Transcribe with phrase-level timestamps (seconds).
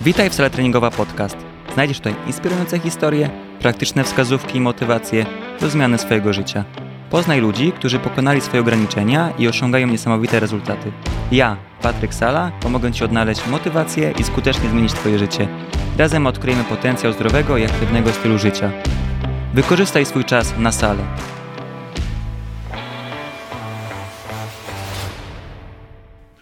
[0.00, 1.36] Witaj w Sala Treningowa Podcast.
[1.74, 5.26] Znajdziesz tutaj inspirujące historie, praktyczne wskazówki i motywacje
[5.60, 6.64] do zmiany swojego życia.
[7.10, 10.92] Poznaj ludzi, którzy pokonali swoje ograniczenia i osiągają niesamowite rezultaty.
[11.32, 15.48] Ja, Patryk Sala, pomogę Ci odnaleźć motywację i skutecznie zmienić Twoje życie.
[15.98, 18.70] Razem odkryjemy potencjał zdrowego i aktywnego stylu życia.
[19.54, 21.02] Wykorzystaj swój czas na salę.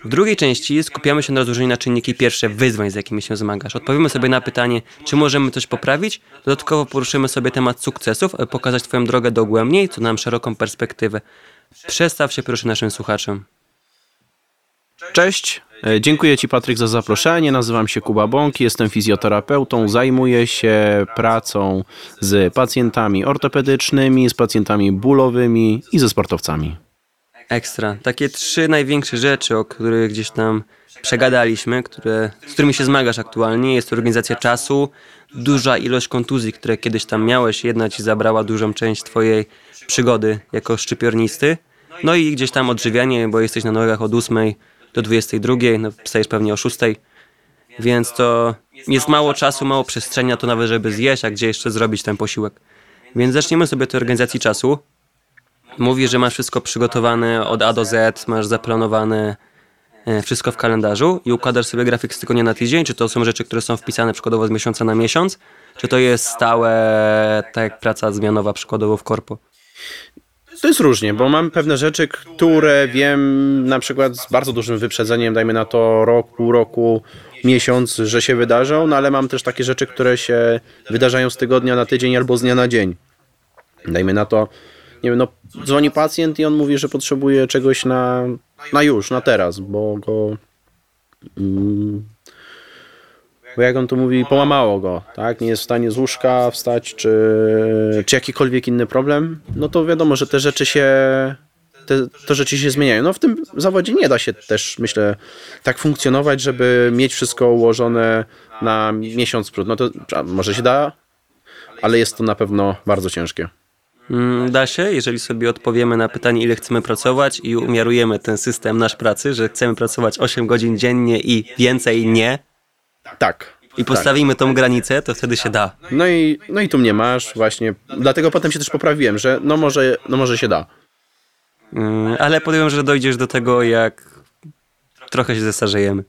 [0.07, 3.77] W drugiej części skupiamy się na rozłożeniu na czynniki pierwsze wyzwań, z jakimi się zmagasz.
[3.77, 6.21] Odpowiemy sobie na pytanie, czy możemy coś poprawić.
[6.45, 11.21] Dodatkowo poruszymy sobie temat sukcesów, aby pokazać Twoją drogę dogłębniej, co nam szeroką perspektywę.
[11.87, 13.45] Przestaw się proszę naszym słuchaczom.
[15.13, 17.53] Cześć, e, dziękuję Ci Patryk za zaproszenie.
[17.53, 19.89] Nazywam się Kuba Bąk, jestem fizjoterapeutą.
[19.89, 21.85] Zajmuję się pracą
[22.21, 26.86] z pacjentami ortopedycznymi, z pacjentami bólowymi i ze sportowcami.
[27.49, 27.97] Ekstra.
[28.03, 30.65] Takie trzy największe rzeczy, o których gdzieś tam
[31.03, 33.75] przegadaliśmy, które, z którymi się zmagasz aktualnie.
[33.75, 34.91] Jest to organizacja czasu,
[35.35, 37.65] duża ilość kontuzji, które kiedyś tam miałeś.
[37.65, 39.45] Jedna ci zabrała dużą część twojej
[39.87, 41.57] przygody jako szczypiornisty.
[42.05, 44.39] No i gdzieś tam odżywianie, bo jesteś na nogach od 8
[44.95, 46.79] do 22, no wstajesz pewnie o 6.
[47.79, 48.55] Więc to
[48.89, 52.17] jest mało czasu, mało przestrzeni na to nawet, żeby zjeść, a gdzie jeszcze zrobić ten
[52.17, 52.61] posiłek.
[53.17, 54.79] Więc zaczniemy sobie od organizacji czasu.
[55.79, 59.37] Mówisz, że masz wszystko przygotowane od A do Z, masz zaplanowane
[60.07, 62.85] e, wszystko w kalendarzu i układasz sobie grafik z tygodnia na tydzień?
[62.85, 65.39] Czy to są rzeczy, które są wpisane przykładowo z miesiąca na miesiąc?
[65.77, 69.39] Czy to jest stałe, tak jak praca zmianowa przykładowo w korpo?
[70.61, 75.35] To jest różnie, bo mam pewne rzeczy, które wiem na przykład z bardzo dużym wyprzedzeniem,
[75.35, 77.03] dajmy na to rok, pół roku,
[77.45, 80.61] miesiąc, że się wydarzą, no ale mam też takie rzeczy, które się
[80.91, 82.97] wydarzają z tygodnia na tydzień albo z dnia na dzień.
[83.89, 84.49] Dajmy na to,
[85.03, 85.29] nie wiem, no
[85.65, 88.23] dzwoni pacjent i on mówi, że potrzebuje czegoś na,
[88.73, 90.37] na już, na teraz, bo go...
[91.39, 92.05] Mm,
[93.57, 95.41] bo jak on tu mówi, połamało go, tak?
[95.41, 97.11] Nie jest w stanie z łóżka wstać, czy,
[98.07, 100.87] czy jakikolwiek inny problem, no to wiadomo, że te rzeczy się
[101.87, 103.03] te, te rzeczy się zmieniają.
[103.03, 105.17] No w tym zawodzie nie da się też, myślę,
[105.63, 108.25] tak funkcjonować, żeby mieć wszystko ułożone
[108.63, 109.69] na miesiąc przód.
[109.69, 109.91] No to
[110.25, 110.93] może się da,
[111.83, 113.49] ale jest to na pewno bardzo ciężkie.
[114.11, 118.79] Mm, Da się, jeżeli sobie odpowiemy na pytanie, ile chcemy pracować i umiarujemy ten system
[118.79, 122.39] nasz pracy, że chcemy pracować 8 godzin dziennie i więcej nie,
[123.19, 123.53] Tak.
[123.77, 125.77] i postawimy tą granicę, to wtedy się da.
[125.91, 127.75] No i, no i tu mnie masz właśnie.
[127.99, 130.67] Dlatego potem się też poprawiłem, że no może, no może się da.
[131.73, 134.03] Mm, Ale podejrzewam, że dojdziesz do tego, jak
[135.11, 136.05] trochę się zestarzejemy.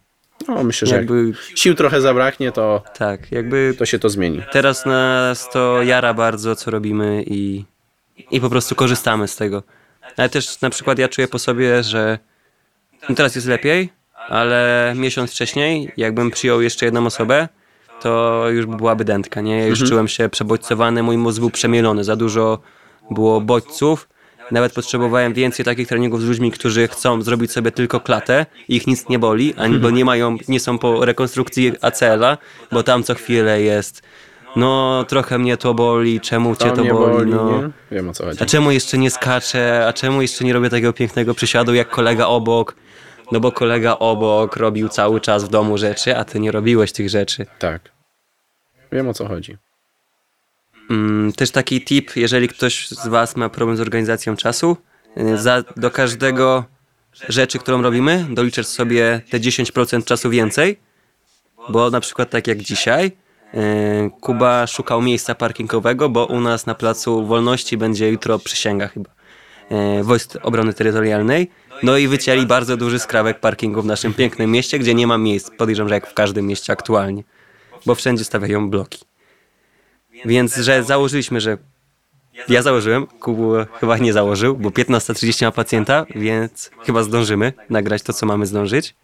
[0.47, 4.41] No myślę, że jak Jakby, sił trochę zabraknie, to, tak, jakby to się to zmieni.
[4.51, 7.65] teraz nas to jara bardzo, co robimy i,
[8.31, 9.63] i po prostu korzystamy z tego.
[10.17, 12.19] Ale też na przykład ja czuję po sobie, że
[13.09, 13.89] no teraz jest lepiej,
[14.29, 17.47] ale miesiąc wcześniej, jakbym przyjął jeszcze jedną osobę,
[18.01, 19.59] to już byłaby dętka, nie?
[19.59, 22.59] Ja już czułem się przebodźcowany, mój mózg był przemielony, za dużo
[23.11, 24.09] było bodźców.
[24.51, 29.09] Nawet potrzebowałem więcej takich treningów z ludźmi, którzy chcą zrobić sobie tylko klatę, ich nic
[29.09, 32.38] nie boli, ani bo nie mają, nie są po rekonstrukcji ACL-a,
[32.72, 34.01] bo tam co chwilę jest
[34.57, 37.62] no trochę mnie to boli, czemu cię to mnie boli, no.
[37.62, 37.69] nie?
[37.91, 38.44] Wiem o co chodzi.
[38.44, 39.88] A czemu jeszcze nie skaczę?
[39.88, 42.75] A czemu jeszcze nie robię takiego pięknego przysiadu jak kolega obok?
[43.31, 47.09] No bo kolega obok robił cały czas w domu rzeczy, a ty nie robiłeś tych
[47.09, 47.45] rzeczy.
[47.59, 47.81] Tak.
[48.91, 49.57] Wiem o co chodzi.
[50.89, 54.78] Mm, też taki tip, jeżeli ktoś z was ma problem z organizacją czasu,
[55.18, 56.66] y, za, do każdego
[57.29, 60.79] rzeczy, którą robimy, doliczasz sobie te 10% czasu więcej,
[61.69, 63.12] bo na przykład tak jak dzisiaj,
[64.21, 69.09] Kuba szukał miejsca parkingowego, bo u nas na Placu Wolności będzie jutro przysięga chyba
[69.99, 71.51] y, Wojsk Obrony Terytorialnej.
[71.83, 75.51] No i wycięli bardzo duży skrawek parkingu w naszym pięknym mieście, gdzie nie ma miejsc.
[75.57, 77.23] Podejrzewam, że jak w każdym mieście aktualnie,
[77.85, 79.05] bo wszędzie stawiają bloki.
[80.25, 81.57] Więc, że założyliśmy, że
[82.49, 88.13] ja założyłem, Kubu chyba nie założył, bo 15.30 ma pacjenta, więc chyba zdążymy nagrać to,
[88.13, 88.95] co mamy zdążyć.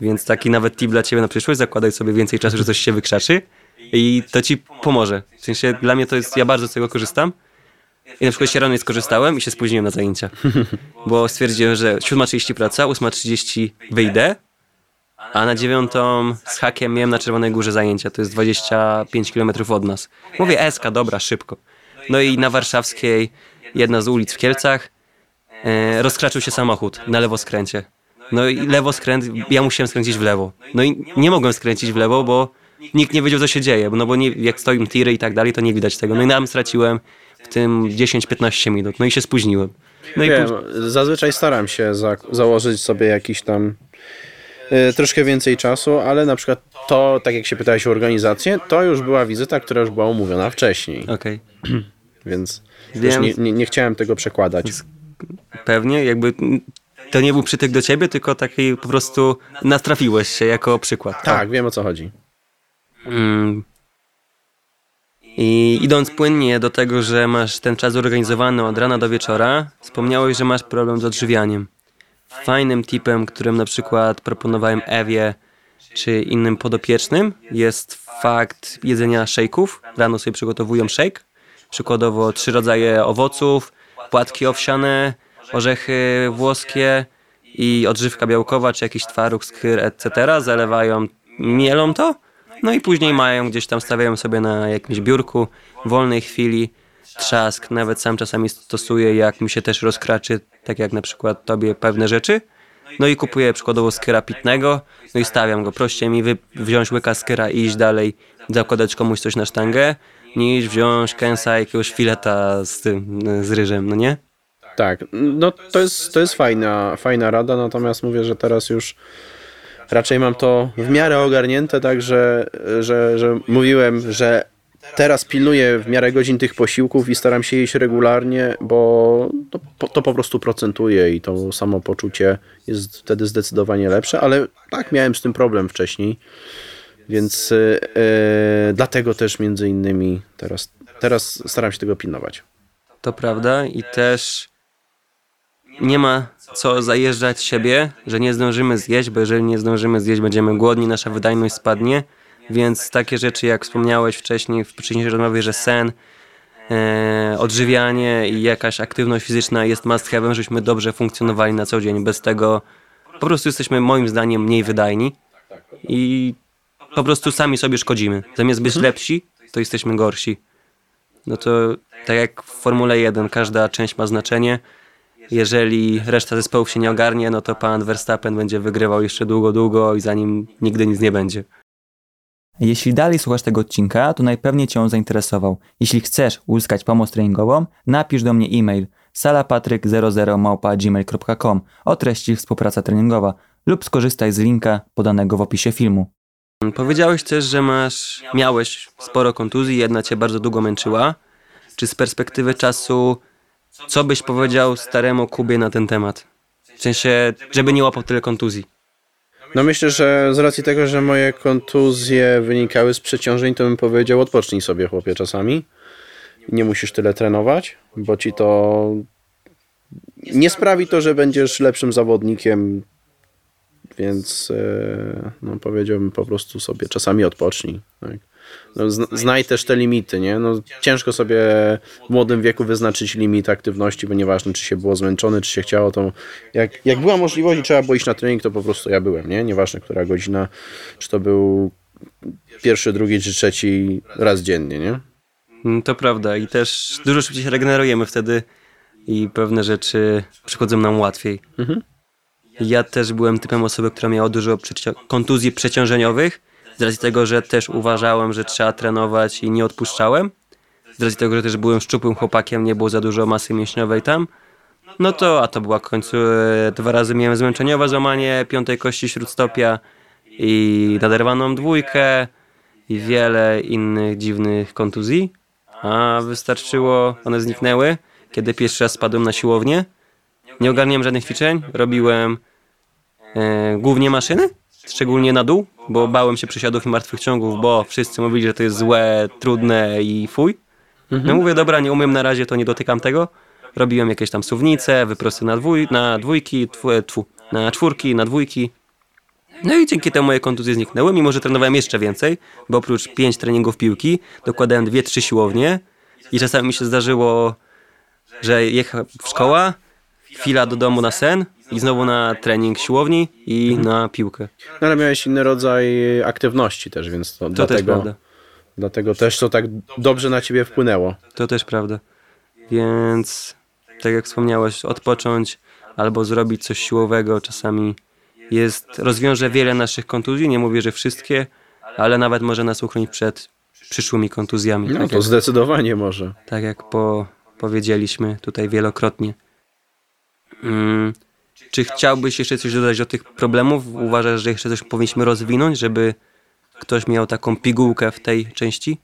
[0.00, 2.92] Więc taki nawet tip dla ciebie na przyszłość, zakładaj sobie więcej czasu, że coś się
[2.92, 3.42] wykrzaczy
[3.92, 5.22] i to ci pomoże.
[5.38, 7.32] W sensie dla mnie to jest, ja bardzo z tego korzystam.
[8.20, 10.30] I na przykład się rano nie skorzystałem i się spóźniłem na zajęcia.
[11.06, 14.36] Bo stwierdziłem, że 7.30 praca, 8.30 wyjdę,
[15.32, 19.84] a na dziewiątą z hakiem miałem na Czerwonej Górze zajęcia, to jest 25 km od
[19.84, 20.08] nas.
[20.38, 21.56] Mówię, Eska, dobra, szybko.
[22.10, 23.30] No i na Warszawskiej,
[23.74, 24.90] jedna z ulic w Kielcach,
[25.64, 27.84] e, rozkraczył się samochód na lewoskręcie.
[28.32, 30.52] No i lewoskręt, ja musiałem skręcić w lewo.
[30.74, 32.59] No i nie mogłem skręcić w lewo, bo
[32.94, 33.90] nikt nie wiedział, co się dzieje.
[33.92, 36.14] No bo nie, jak stoją tiry i tak dalej, to nie widać tego.
[36.14, 37.00] No i nam straciłem
[37.42, 38.98] w tym 10-15 minut.
[38.98, 39.68] No i się spóźniłem.
[40.16, 43.74] No i Wiem, później, zazwyczaj staram się za, założyć sobie jakiś tam
[44.70, 48.82] e, troszkę więcej czasu, ale na przykład to, tak jak się pytałeś o organizację, to
[48.82, 51.40] już była wizyta, która już była umówiona wcześniej, Okej.
[52.26, 52.62] więc
[52.94, 53.22] Wiem.
[53.22, 54.66] nie, nie, nie chciałem tego przekładać.
[55.64, 56.32] Pewnie, jakby
[57.10, 61.22] to nie był przytyk do ciebie, tylko taki po prostu natrafiłeś się jako przykład.
[61.24, 62.10] Tak, wiem o co chodzi.
[63.06, 63.64] Mm.
[65.22, 70.36] I idąc płynnie do tego, że masz ten czas zorganizowany od rana do wieczora, wspomniałeś,
[70.36, 71.68] że masz problem z odżywianiem.
[72.28, 75.34] Fajnym tipem, którym na przykład proponowałem Ewie
[75.94, 79.82] czy innym podopiecznym jest fakt jedzenia szejków.
[79.96, 81.24] Rano sobie przygotowują szejk.
[81.70, 83.72] Przykładowo trzy rodzaje owoców,
[84.10, 85.14] płatki owsiane,
[85.52, 87.06] orzechy włoskie
[87.44, 90.40] i odżywka białkowa, czy jakiś twaróg, skyr, etc.
[90.40, 91.06] Zalewają,
[91.38, 92.14] mielą to,
[92.62, 95.48] no i później mają gdzieś tam, stawiają sobie na jakimś biurku,
[95.84, 96.70] w wolnej chwili,
[97.18, 101.74] trzask, nawet sam czasami stosuję, jak mi się też rozkraczy, tak jak na przykład tobie
[101.74, 102.40] pewne rzeczy.
[102.98, 104.80] No i kupuję przykładowo skyra pitnego,
[105.14, 105.72] no i stawiam go.
[105.72, 108.16] Prościej mi wy- wziąć łyka skyra i iść dalej,
[108.48, 109.94] zakładać komuś coś na sztangę,
[110.36, 114.16] niż wziąć kęsa jakiegoś fileta z tym, z ryżem, no nie?
[114.76, 118.94] Tak, no to jest, to jest fajna, fajna rada, natomiast mówię, że teraz już
[119.90, 122.46] raczej mam to w miarę ogarnięte, tak, że,
[122.80, 124.44] że, że mówiłem, że
[124.96, 129.30] teraz pilnuję w miarę godzin tych posiłków i staram się jeść regularnie, bo
[129.78, 135.14] to, to po prostu procentuje i to samopoczucie jest wtedy zdecydowanie lepsze, ale tak, miałem
[135.14, 136.18] z tym problem wcześniej,
[137.08, 137.56] więc e,
[137.96, 142.42] e, dlatego też między innymi teraz, teraz staram się tego pilnować.
[143.00, 144.49] To prawda i też
[145.80, 150.58] nie ma co zajeżdżać siebie, że nie zdążymy zjeść, bo jeżeli nie zdążymy zjeść, będziemy
[150.58, 152.02] głodni, nasza wydajność spadnie.
[152.50, 155.92] Więc takie rzeczy, jak wspomniałeś wcześniej w wcześniejszej rozmowie, że sen,
[156.70, 162.04] e, odżywianie i jakaś aktywność fizyczna jest must have'em, żebyśmy dobrze funkcjonowali na co dzień.
[162.04, 162.62] Bez tego
[163.20, 165.12] po prostu jesteśmy moim zdaniem mniej wydajni
[165.88, 166.34] i
[166.94, 168.22] po prostu sami sobie szkodzimy.
[168.36, 170.36] Zamiast być lepsi, to jesteśmy gorsi.
[171.26, 171.50] No to
[172.06, 174.58] tak jak w Formule 1, każda część ma znaczenie.
[175.30, 179.94] Jeżeli reszta zespołów się nie ogarnie, no to pan Verstappen będzie wygrywał jeszcze długo, długo
[179.94, 181.44] i zanim nigdy nic nie będzie.
[182.60, 185.58] Jeśli dalej słuchasz tego odcinka, to najpewniej Cię on zainteresował.
[185.80, 193.34] Jeśli chcesz uzyskać pomoc treningową, napisz do mnie e-mail salapatryk00małpa.gmail.com o treści współpraca treningowa
[193.66, 196.12] lub skorzystaj z linka podanego w opisie filmu.
[196.74, 201.14] Powiedziałeś też, że masz, miałeś sporo kontuzji, jedna cię bardzo długo męczyła.
[201.76, 203.16] Czy z perspektywy czasu,
[203.70, 206.26] co byś powiedział staremu Kubie na ten temat?
[206.76, 208.64] W sensie, żeby nie łapał tyle kontuzji.
[209.54, 214.20] No myślę, że z racji tego, że moje kontuzje wynikały z przeciążeń, to bym powiedział
[214.20, 215.64] odpocznij sobie chłopie czasami.
[216.48, 218.90] Nie musisz tyle trenować, bo ci to
[220.32, 222.82] nie sprawi to, że będziesz lepszym zawodnikiem,
[223.98, 227.80] więc e, no, powiedziałbym po prostu sobie czasami odpocznij.
[228.00, 228.29] Tak.
[228.76, 230.38] No, zna- znaj też te limity, nie?
[230.38, 231.36] No, ciężko sobie
[232.06, 235.90] w młodym wieku wyznaczyć limit aktywności, bo nieważne, czy się było zmęczony, czy się chciało,
[235.92, 236.12] to
[236.54, 239.28] jak, jak była możliwość i trzeba było iść na trening, to po prostu ja byłem,
[239.28, 239.44] nie?
[239.44, 240.48] Nieważne, która godzina,
[240.98, 241.70] czy to był
[242.62, 245.00] pierwszy, drugi, czy trzeci raz dziennie, nie?
[245.64, 248.42] Mm, To prawda i też dużo szybciej się regenerujemy wtedy
[249.06, 251.40] i pewne rzeczy przychodzą nam łatwiej.
[252.60, 254.58] Ja też byłem typem osoby, która miała dużo
[255.08, 256.40] kontuzji przeciążeniowych,
[256.80, 260.30] z racji tego, że też uważałem, że trzeba trenować i nie odpuszczałem.
[260.98, 264.28] Z racji tego, że też byłem szczupłym chłopakiem, nie było za dużo masy mięśniowej tam.
[264.98, 269.08] No to, a to była w końcu, e, dwa razy miałem zmęczeniowe złamanie piątej kości
[269.08, 269.78] śródstopia
[270.30, 272.26] i naderwaną dwójkę
[272.88, 275.32] i wiele innych dziwnych kontuzji.
[275.82, 277.96] A wystarczyło, one zniknęły,
[278.32, 279.84] kiedy pierwszy raz spadłem na siłownię.
[280.60, 282.38] Nie ogarniałem żadnych ćwiczeń, robiłem
[283.36, 284.48] e, głównie maszyny,
[284.86, 288.62] szczególnie na dół, bo bałem się przysiadów i martwych ciągów, bo wszyscy mówili, że to
[288.62, 290.58] jest złe, trudne i fuj.
[291.10, 293.28] No mówię, dobra, nie umiem na razie, to nie dotykam tego.
[293.76, 296.68] Robiłem jakieś tam suwnice, wyprosty na, dwój, na dwójki,
[297.06, 298.70] tfu, na czwórki, na dwójki.
[299.64, 303.36] No i dzięki temu moje kontuzje zniknęły, mimo że trenowałem jeszcze więcej, bo oprócz pięć
[303.36, 305.80] treningów piłki dokładałem dwie, trzy siłownie
[306.32, 307.54] i czasami mi się zdarzyło,
[308.42, 309.74] że jechałem w szkoła,
[310.38, 314.48] chwila do domu na sen i znowu na trening siłowni i na piłkę.
[314.80, 315.86] No ale miałeś inny rodzaj
[316.22, 318.14] aktywności też, więc to, To też dlatego, prawda.
[318.78, 319.64] dlatego też to tak
[319.98, 321.14] dobrze na ciebie wpłynęło.
[321.34, 322.00] To też prawda.
[322.70, 323.54] Więc
[324.00, 325.58] tak jak wspomniałeś, odpocząć
[325.96, 327.94] albo zrobić coś siłowego czasami
[328.50, 331.46] jest, rozwiąże wiele naszych kontuzji, nie mówię, że wszystkie,
[331.96, 333.48] ale nawet może nas uchronić przed
[333.90, 334.88] przyszłymi kontuzjami.
[334.88, 336.34] No tak, to jak, zdecydowanie może.
[336.46, 337.26] tak jak po,
[337.58, 339.34] powiedzieliśmy tutaj wielokrotnie.
[340.62, 341.12] Mm,
[341.70, 343.86] Czy chciałbyś jeszcze coś dodać do tych problemów?
[343.94, 346.14] Uważasz, że jeszcze coś powinniśmy rozwinąć, żeby
[346.80, 348.98] ktoś miał taką pigułkę w tej części?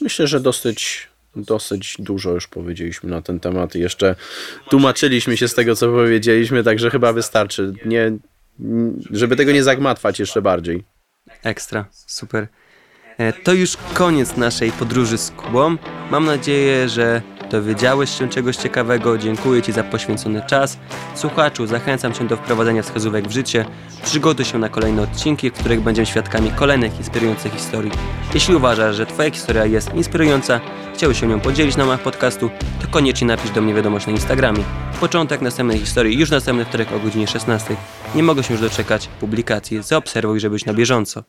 [0.00, 4.16] Myślę, że dosyć, dosyć dużo już powiedzieliśmy na ten temat i jeszcze
[4.70, 7.72] tłumaczyliśmy się z tego, co powiedzieliśmy, także chyba wystarczy.
[7.84, 8.12] Nie,
[9.10, 10.84] żeby tego nie zagmatwać jeszcze bardziej.
[11.42, 12.48] Ekstra, super.
[13.18, 15.76] E, To już koniec naszej podróży z Kubą.
[16.10, 17.22] Mam nadzieję, że
[17.54, 19.18] dowiedziałeś się czegoś ciekawego.
[19.18, 20.78] Dziękuję Ci za poświęcony czas.
[21.14, 23.64] Słuchaczu, zachęcam Cię do wprowadzenia wskazówek w życie.
[24.04, 27.92] Przygotuj się na kolejne odcinki, w których będziemy świadkami kolejnych inspirujących historii.
[28.34, 30.60] Jeśli uważasz, że Twoja historia jest inspirująca,
[30.94, 32.50] chciałbyś się nią podzielić na ramach podcastu,
[32.82, 34.64] to koniecznie napisz do mnie wiadomość na Instagramie.
[35.00, 37.76] Początek następnej historii już następny wtorek o godzinie 16.
[38.14, 39.82] Nie mogę się już doczekać publikacji.
[39.82, 41.24] Zaobserwuj, żeby być na bieżąco.